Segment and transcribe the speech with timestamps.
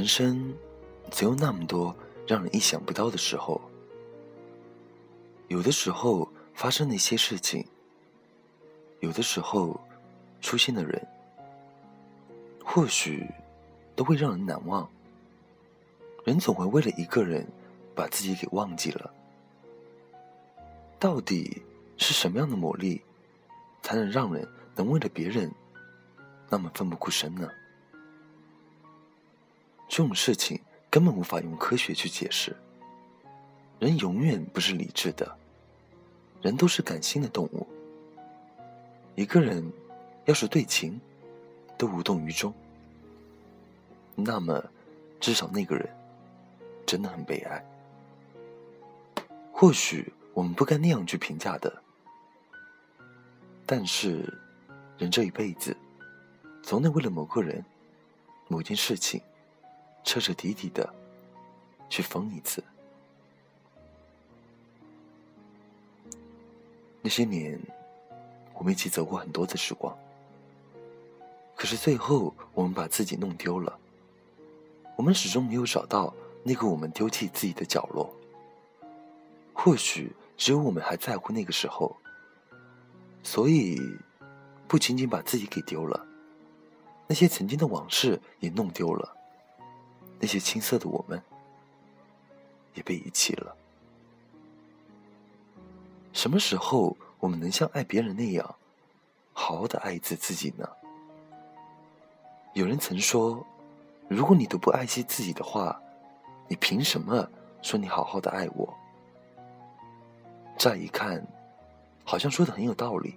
[0.00, 0.56] 人生
[1.10, 1.94] 总有那么多
[2.26, 3.60] 让人意想不到的时候，
[5.48, 7.62] 有的时候发生的一些事情，
[9.00, 9.78] 有的时候
[10.40, 11.06] 出现的人，
[12.64, 13.28] 或许
[13.94, 14.88] 都会让人难忘。
[16.24, 17.46] 人总会为了一个人
[17.94, 19.12] 把自己给忘记了。
[20.98, 21.60] 到底
[21.98, 23.02] 是什么样的魔力，
[23.82, 25.52] 才能让人能为了别人
[26.48, 27.50] 那么奋不顾身呢？
[29.90, 30.56] 这种事情
[30.88, 32.56] 根本无法用科学去解释。
[33.80, 35.36] 人永远不是理智的，
[36.40, 37.66] 人都是感性的动物。
[39.16, 39.68] 一个人
[40.26, 40.98] 要是对情
[41.76, 42.54] 都无动于衷，
[44.14, 44.64] 那么
[45.18, 45.88] 至少那个人
[46.86, 47.62] 真的很悲哀。
[49.52, 51.82] 或许我们不该那样去评价的，
[53.66, 54.38] 但是
[54.98, 55.76] 人这一辈子，
[56.62, 57.64] 总得为了某个人、
[58.46, 59.20] 某件事情。
[60.04, 60.92] 彻彻底底的
[61.88, 62.62] 去疯一次。
[67.02, 67.58] 那些年，
[68.54, 69.96] 我们一起走过很多的时光，
[71.56, 73.78] 可是最后我们把自己弄丢了。
[74.96, 76.12] 我们始终没有找到
[76.42, 78.14] 那个我们丢弃自己的角落。
[79.54, 81.96] 或许只有我们还在乎那个时候，
[83.22, 83.80] 所以
[84.68, 86.06] 不仅仅把自己给丢了，
[87.06, 89.16] 那些曾经的往事也弄丢了。
[90.20, 91.20] 那些青涩的我们，
[92.74, 93.56] 也被遗弃了。
[96.12, 98.54] 什么时候我们能像爱别人那样，
[99.32, 100.68] 好好的爱一次自己呢？
[102.52, 103.44] 有人曾说，
[104.08, 105.80] 如果你都不爱惜自己的话，
[106.48, 107.26] 你凭什么
[107.62, 108.76] 说你好好的爱我？
[110.58, 111.26] 乍一看，
[112.04, 113.16] 好像说的很有道理，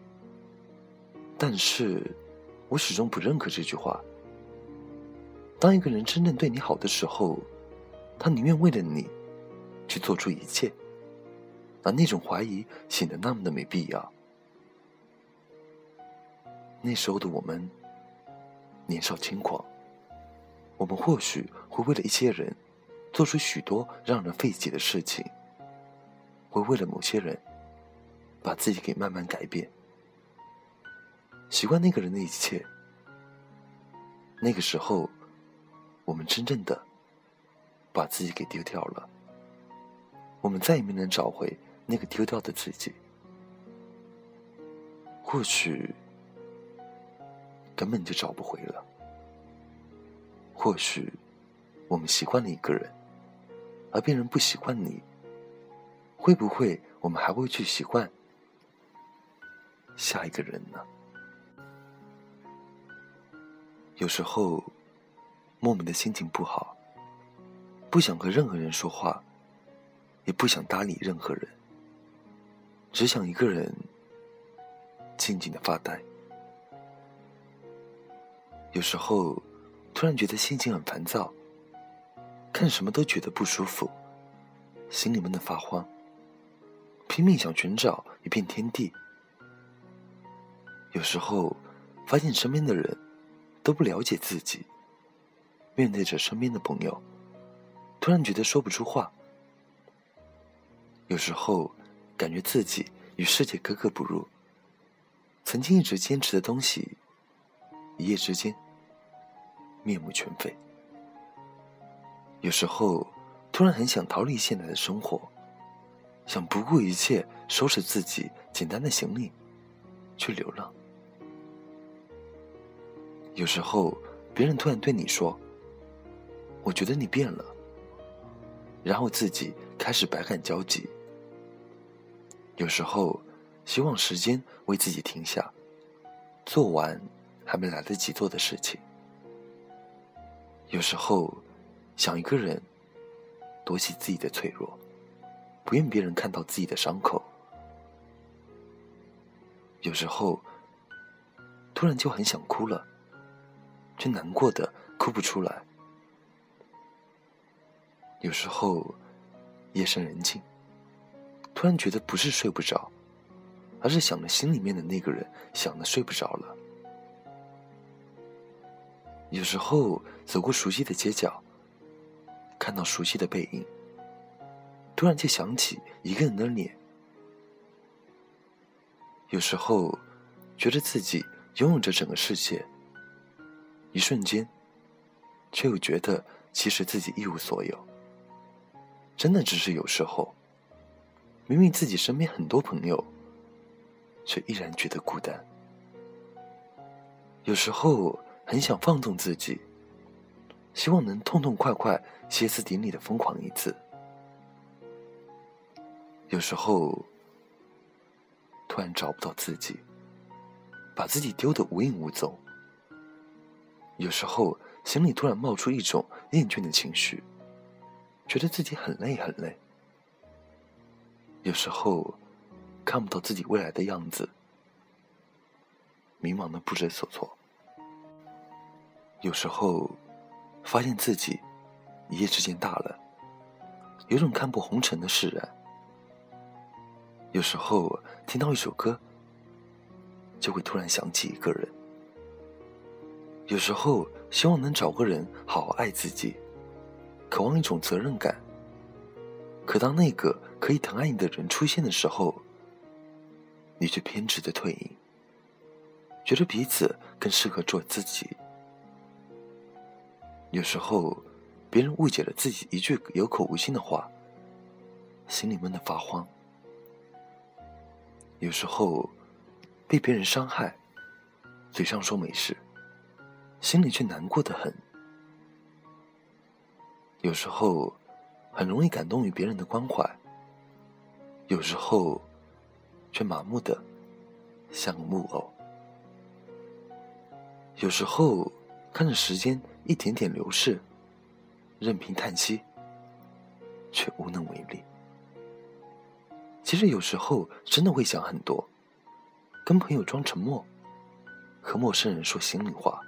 [1.37, 2.15] 但是
[2.69, 3.99] 我始终不认可这句话。
[5.63, 7.39] 当一个人真正对你好的时候，
[8.19, 9.09] 他宁愿为了你
[9.87, 10.69] 去做出一切，
[11.83, 14.11] 而那种怀疑显得那么的没必要。
[16.81, 17.65] 那时候的我们
[18.85, 19.63] 年少轻狂，
[20.75, 22.53] 我们或许会为了一些人
[23.13, 25.25] 做出许多让人费解的事情，
[26.49, 27.39] 会为了某些人
[28.41, 29.69] 把自己给慢慢改变，
[31.49, 32.65] 习惯那个人的一切。
[34.41, 35.09] 那个时候。
[36.05, 36.79] 我们真正的
[37.93, 39.07] 把自己给丢掉了，
[40.41, 42.91] 我们再也没能找回那个丢掉的自己。
[45.21, 45.89] 或许
[47.75, 48.83] 根本就找不回了。
[50.53, 51.11] 或许
[51.87, 52.91] 我们习惯了一个人，
[53.91, 55.01] 而别人不习惯你，
[56.17, 58.09] 会不会我们还会去习惯
[59.95, 60.79] 下一个人呢？
[63.95, 64.61] 有时候。
[65.63, 66.75] 莫名的心情不好，
[67.89, 69.23] 不想和任何人说话，
[70.25, 71.47] 也不想搭理任何人，
[72.91, 73.73] 只想一个人
[75.17, 75.97] 静静的发呆。
[78.73, 79.41] 有时候
[79.93, 81.31] 突然觉得心情很烦躁，
[82.51, 83.89] 看什么都觉得不舒服，
[84.89, 85.87] 心里闷得发慌，
[87.07, 88.91] 拼命想寻找一片天地。
[90.91, 91.55] 有时候
[92.05, 92.97] 发现身边的人
[93.63, 94.65] 都不了解自己。
[95.75, 97.01] 面对着身边的朋友，
[97.99, 99.11] 突然觉得说不出话。
[101.07, 101.71] 有时候
[102.15, 102.85] 感觉自己
[103.15, 104.27] 与世界格格不入，
[105.43, 106.95] 曾经一直坚持的东西，
[107.97, 108.53] 一夜之间
[109.83, 110.55] 面目全非。
[112.41, 113.05] 有时候
[113.51, 115.21] 突然很想逃离现在的生活，
[116.27, 119.31] 想不顾一切收拾自己简单的行李，
[120.17, 120.71] 去流浪。
[123.33, 123.97] 有时候
[124.35, 125.35] 别人突然对你说。
[126.63, 127.45] 我觉得你变了，
[128.83, 130.87] 然后自己开始百感交集。
[132.55, 133.19] 有时候
[133.65, 135.51] 希望时间为自己停下，
[136.45, 136.99] 做完
[137.43, 138.79] 还没来得及做的事情。
[140.69, 141.35] 有时候
[141.97, 142.61] 想一个人
[143.65, 144.77] 躲起自己的脆弱，
[145.65, 147.21] 不愿别人看到自己的伤口。
[149.81, 150.41] 有时候
[151.73, 152.85] 突然就很想哭了，
[153.97, 155.61] 却难过的哭不出来。
[158.23, 158.95] 有时候，
[159.73, 160.41] 夜深人静，
[161.53, 162.89] 突然觉得不是睡不着，
[163.81, 166.55] 而是想着心里面的那个人，想的睡不着了。
[169.29, 171.43] 有时候走过熟悉的街角，
[172.57, 173.65] 看到熟悉的背影，
[174.95, 176.73] 突然就想起一个人的脸。
[179.31, 179.99] 有时候
[180.57, 181.25] 觉得自己
[181.57, 182.65] 拥有着整个世界，
[183.91, 184.47] 一瞬间，
[185.51, 186.23] 却又觉得
[186.53, 187.87] 其实自己一无所有。
[189.15, 190.33] 真的只是有时候，
[191.47, 193.01] 明明自己身边很多朋友，
[194.25, 195.45] 却依然觉得孤单。
[197.43, 199.61] 有时候很想放纵自己，
[200.73, 203.75] 希望能痛痛快快、歇斯底里的疯狂一次。
[206.29, 207.05] 有时候
[208.67, 209.77] 突然找不到自己，
[210.95, 212.37] 把自己丢得无影无踪。
[213.97, 217.23] 有时候心里突然冒出一种厌倦的情绪。
[218.27, 219.55] 觉得自己很累很累，
[221.43, 222.13] 有时候
[222.83, 224.27] 看不到自己未来的样子，
[226.19, 227.29] 迷茫的不知所措。
[229.21, 229.89] 有时候
[230.63, 231.39] 发现自己
[232.09, 232.99] 一夜之间大了，
[234.07, 235.55] 有种看破红尘的释然。
[237.33, 238.99] 有时候听到一首歌，
[240.39, 241.67] 就会突然想起一个人。
[243.47, 246.35] 有时候希望能找个人好好爱自己。
[247.33, 248.39] 渴望一种责任感，
[249.65, 252.39] 可当那个可以疼爱你的人出现的时候，
[253.79, 254.91] 你却偏执的退隐，
[256.23, 258.37] 觉得彼此更适合做自己。
[260.51, 261.17] 有时候，
[261.71, 264.07] 别人误解了自己一句有口无心的话，
[265.27, 266.23] 心里闷得发慌；
[268.37, 269.09] 有时候，
[269.87, 270.77] 被别人伤害，
[271.71, 272.55] 嘴上说没事，
[273.59, 274.71] 心里却难过的很。
[277.23, 277.93] 有时候，
[278.51, 280.03] 很容易感动于别人的关怀；
[281.47, 282.21] 有时候，
[283.13, 283.81] 却麻木的
[284.73, 285.49] 像个木偶；
[287.77, 288.51] 有时候，
[288.91, 290.77] 看着时间一点点流逝，
[291.79, 292.59] 任凭叹息，
[293.93, 294.83] 却无能为力。
[296.61, 298.67] 其实有时候真的会想很多，
[299.65, 300.65] 跟朋友装沉默，
[301.61, 302.99] 和陌生人说心里话。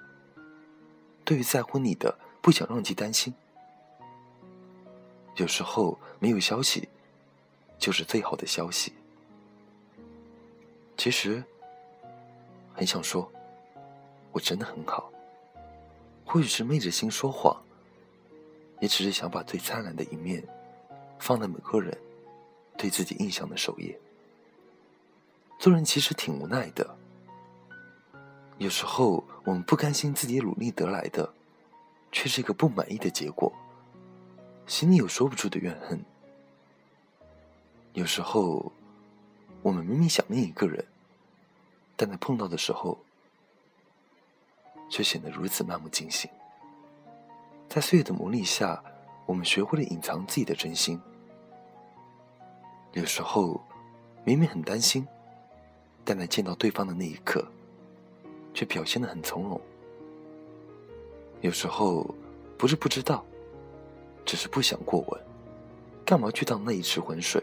[1.25, 3.33] 对于在乎你的，不想让其担心。
[5.35, 6.87] 有时候没有消息，
[7.77, 8.93] 就是最好的消息。
[10.97, 11.43] 其实
[12.73, 13.29] 很想说，
[14.31, 15.11] 我真的很好。
[16.25, 17.55] 或许是昧着心说谎，
[18.79, 20.43] 也只是想把最灿烂的一面
[21.19, 21.95] 放在每个人
[22.77, 23.99] 对自己印象的首页。
[25.59, 26.97] 做人其实挺无奈的，
[28.57, 31.33] 有时候我们不甘心自己努力得来的，
[32.11, 33.53] 却是一个不满意的结果。
[34.67, 36.03] 心里有说不出的怨恨。
[37.93, 38.71] 有时候，
[39.61, 40.83] 我们明明想念一个人，
[41.95, 42.97] 但在碰到的时候，
[44.89, 46.29] 却显得如此漫不经心。
[47.69, 48.83] 在岁月的磨砺下，
[49.25, 50.99] 我们学会了隐藏自己的真心。
[52.93, 53.61] 有时候，
[54.23, 55.07] 明明很担心，
[56.03, 57.45] 但在见到对方的那一刻，
[58.53, 59.61] 却表现的很从容。
[61.41, 62.13] 有时候，
[62.57, 63.23] 不是不知道。
[64.25, 65.21] 只是不想过问，
[66.03, 67.41] 干嘛去当那一池浑水？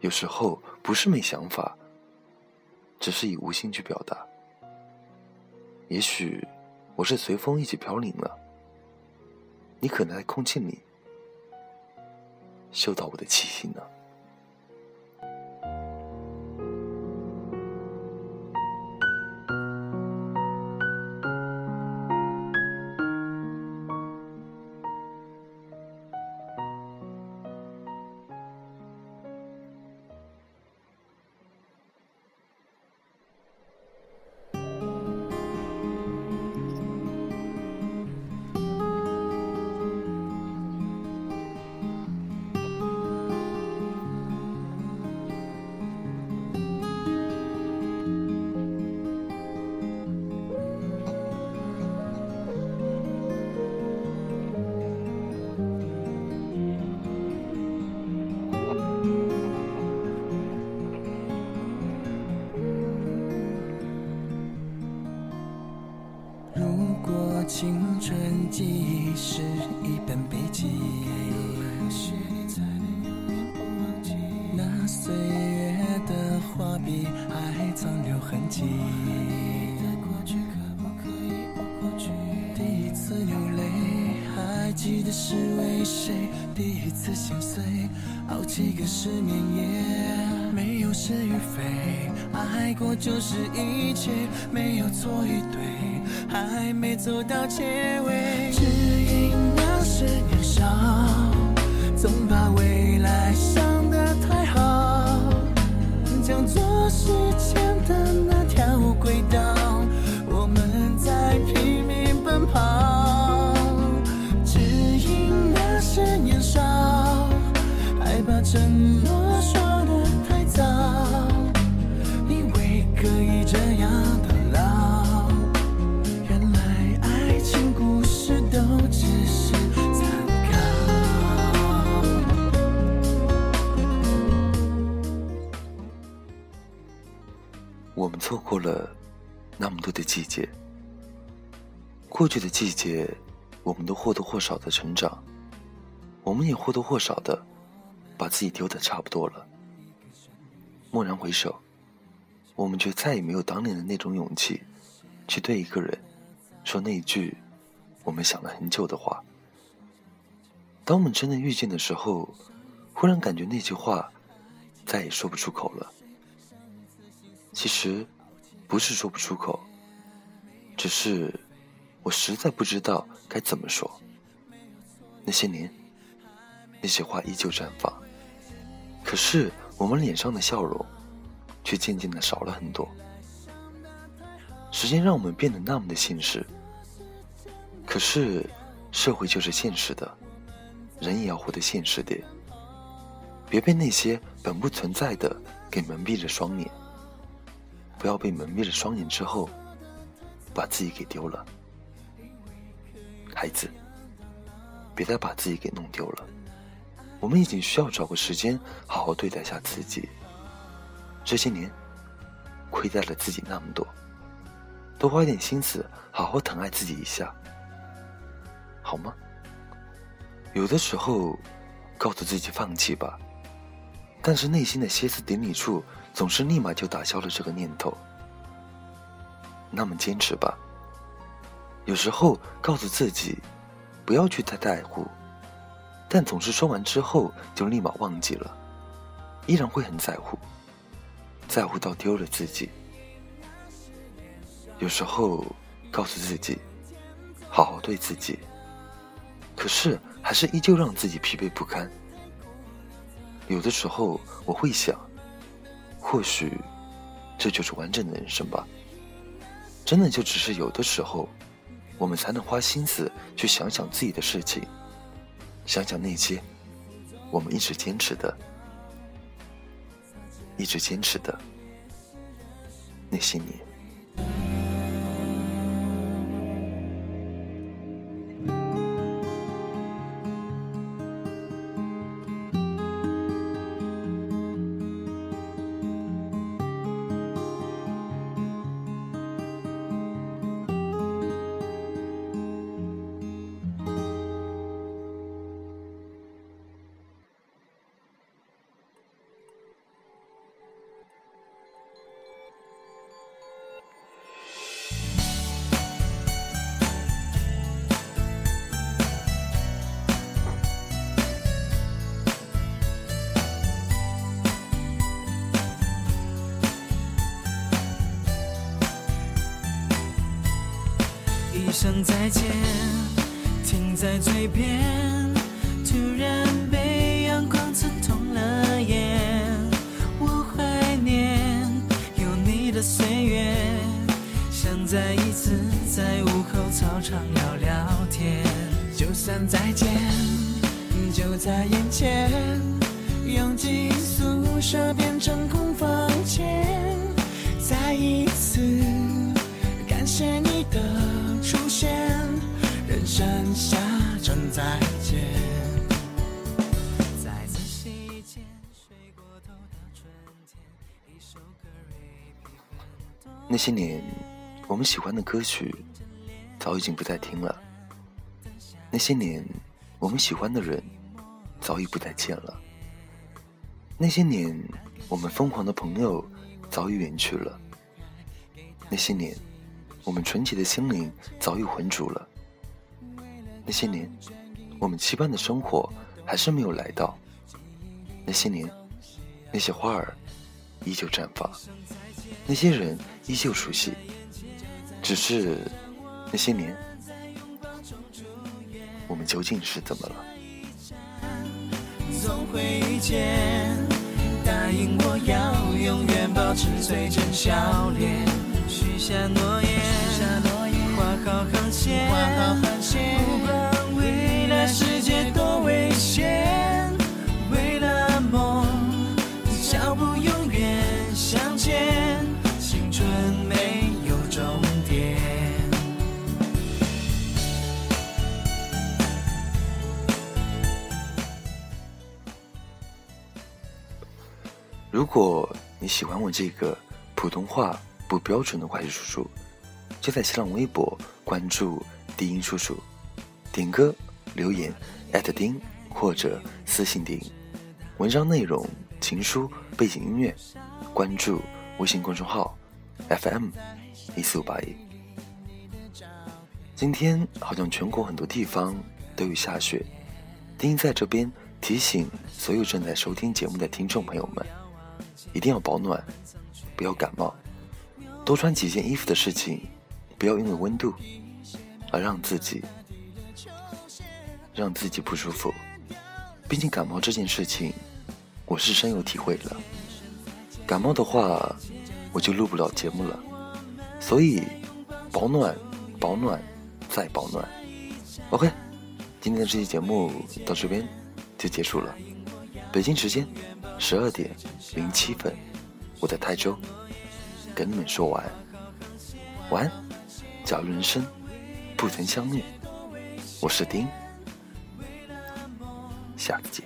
[0.00, 1.76] 有时候不是没想法，
[3.00, 4.26] 只是已无心去表达。
[5.88, 6.46] 也许
[6.96, 8.38] 我是随风一起飘零了，
[9.80, 10.78] 你可能在空气里
[12.70, 13.80] 嗅到我的气息呢。
[84.72, 86.12] 记得是为谁？
[86.54, 87.62] 第一次心碎，
[88.26, 89.62] 好几个失眠夜，
[90.54, 94.10] 没有是与非，爱过就是一切，
[94.50, 95.60] 没有错与对。
[96.28, 97.62] 还没走到结
[98.06, 100.64] 尾，只因那时年少，
[101.94, 105.20] 总把未来想得太好，
[106.22, 108.31] 将做时间的
[142.22, 143.12] 过去的季节，
[143.64, 145.20] 我们都或多或少的成长，
[146.22, 147.36] 我们也或多或少的
[148.16, 149.44] 把自己丢的差不多了。
[150.92, 151.60] 蓦然回首，
[152.54, 154.62] 我们却再也没有当年的那种勇气，
[155.26, 155.98] 去对一个人
[156.62, 157.36] 说那一句
[158.04, 159.20] 我们想了很久的话。
[160.84, 162.32] 当我们真的遇见的时候，
[162.94, 164.08] 忽然感觉那句话
[164.86, 165.92] 再也说不出口了。
[167.52, 168.06] 其实
[168.68, 169.58] 不是说不出口，
[170.76, 171.34] 只是
[172.02, 173.90] 我实在不知道该怎么说。
[175.24, 175.72] 那些年，
[176.80, 177.92] 那些花依旧绽放，
[179.04, 179.50] 可是。
[179.78, 180.86] 我们脸上的笑容，
[181.64, 182.88] 却渐渐的少了很多。
[184.70, 186.46] 时间让我们变得那么的现实，
[187.84, 188.48] 可是
[188.92, 190.08] 社会就是现实的，
[191.00, 192.22] 人也要活得现实点。
[193.50, 195.34] 别被那些本不存在的
[195.68, 196.70] 给蒙蔽了双眼，
[197.98, 199.50] 不要被蒙蔽了双眼之后，
[200.54, 201.44] 把自己给丢了。
[203.42, 203.68] 孩子，
[204.94, 206.24] 别再把自己给弄丢了。
[207.18, 208.56] 我们已经需要找个时间
[208.86, 210.08] 好好对待下自己。
[211.24, 211.68] 这些年，
[212.70, 213.84] 亏待了自己那么多，
[214.96, 217.34] 多花点心思，好好疼爱自己一下，
[218.80, 219.12] 好吗？
[220.54, 221.36] 有的时候，
[221.98, 223.18] 告诉自己放弃吧，
[224.22, 225.82] 但是内心的歇斯底里处，
[226.14, 227.92] 总是立马就打消了这个念头。
[229.68, 230.56] 那么坚持吧。
[231.84, 233.36] 有时候告诉自己，
[234.04, 235.06] 不要去太在乎。
[236.08, 238.54] 但总是说完之后就立马忘记了，
[239.46, 240.38] 依然会很在乎，
[241.48, 242.68] 在乎到丢了自己。
[244.78, 245.44] 有时候
[245.90, 246.58] 告诉自己，
[247.48, 248.38] 好好对自己，
[249.56, 251.90] 可是还是依旧让自己疲惫不堪。
[253.48, 254.98] 有的时候我会想，
[255.98, 256.60] 或许
[257.38, 258.66] 这就是完整的人生吧。
[259.84, 261.28] 真的就只是有的时候，
[261.98, 264.62] 我们才能花心思去想想自己的事情。
[265.64, 266.42] 想想那些
[267.30, 268.36] 我们一直坚持的、
[270.56, 271.38] 一直坚持的
[273.08, 274.51] 那些年。
[321.72, 322.44] 声再见，
[323.64, 325.32] 停在嘴边，
[325.86, 329.18] 突然被阳光刺痛了眼。
[330.18, 331.40] 我怀念
[332.16, 333.54] 有你的岁月，
[334.50, 335.58] 想再一次
[335.90, 338.44] 在午后操场聊聊天。
[338.94, 339.88] 就算再见，
[341.12, 342.30] 就在眼前，
[343.24, 346.66] 拥挤宿舍变成空房间，
[347.58, 348.60] 再一次
[349.88, 351.01] 感谢你的。
[363.52, 364.02] 那些年，
[364.66, 365.74] 我们喜欢的歌曲
[366.58, 367.54] 早已经不再听了；
[368.90, 369.44] 那些年，
[369.98, 370.82] 我们喜欢的人
[371.60, 372.58] 早已不再见了；
[373.98, 374.58] 那些年，
[375.06, 376.24] 我们疯狂的朋友
[376.70, 377.60] 早已远去了；
[378.88, 379.36] 那些年，
[380.02, 382.26] 我们纯洁的心灵早已浑浊了。
[383.66, 384.10] 那些年，
[384.78, 385.92] 我们期盼的生活
[386.24, 387.18] 还是没有来到。
[388.24, 388.66] 那些年，
[389.52, 390.16] 那些花儿
[390.84, 391.50] 依旧绽放，
[392.46, 392.96] 那些人
[393.26, 393.92] 依旧熟悉。
[395.02, 395.58] 只是
[396.30, 396.76] 那些年，
[399.08, 400.14] 我们究竟是怎么了？
[402.22, 403.76] 总会遇见，
[404.44, 408.24] 答应我要永远保持最真笑脸，
[408.68, 409.80] 许下诺言，
[410.96, 412.06] 画好航线。
[412.06, 412.12] 如
[435.14, 436.74] 如果你喜欢我这个
[437.14, 437.78] 普通话
[438.08, 439.30] 不标准的怪叔叔，
[440.00, 441.84] 就在新浪微博关注
[442.16, 442.78] 低音叔叔，
[443.52, 443.94] 点歌
[444.34, 444.72] 留言
[445.12, 447.20] 艾特丁或者私信丁，
[447.98, 448.66] 文章内容
[449.02, 450.34] 情书背景音乐，
[450.94, 451.42] 关注
[451.76, 452.56] 微信公众号
[453.10, 453.50] FM
[454.16, 454.74] 一四五八一。
[456.74, 458.74] 今天好像全国很多地方
[459.14, 459.84] 都有下雪，
[460.56, 464.46] 丁在这边提醒所有正在收听节目的听众朋友们，
[465.32, 466.02] 一定要保暖，
[466.76, 467.34] 不要感冒，
[468.24, 469.60] 多穿几件衣服的事情，
[470.18, 470.94] 不要因为温度
[471.90, 472.62] 而让自己
[474.54, 475.52] 让自己不舒服。
[476.48, 477.72] 毕竟感冒这件事情，
[478.46, 479.56] 我是深有体会的。
[480.66, 481.54] 感冒的话，
[482.12, 483.18] 我就录不了节目了，
[484.00, 484.42] 所以
[485.10, 485.56] 保暖，
[485.98, 486.40] 保暖。
[486.94, 487.48] 再保暖
[488.28, 488.50] ，OK，
[489.18, 490.12] 今天的这期节目
[490.44, 490.86] 到这边
[491.38, 491.96] 就结束了。
[492.70, 493.26] 北京时间
[493.84, 494.30] 十二点
[494.76, 495.36] 零七分，
[495.98, 496.56] 我在泰州
[497.52, 498.32] 跟你们说晚安。
[499.50, 499.72] 晚安，
[500.44, 501.04] 假如人生
[501.76, 502.44] 不曾相遇，
[503.40, 503.88] 我是丁，
[506.16, 506.64] 下次见。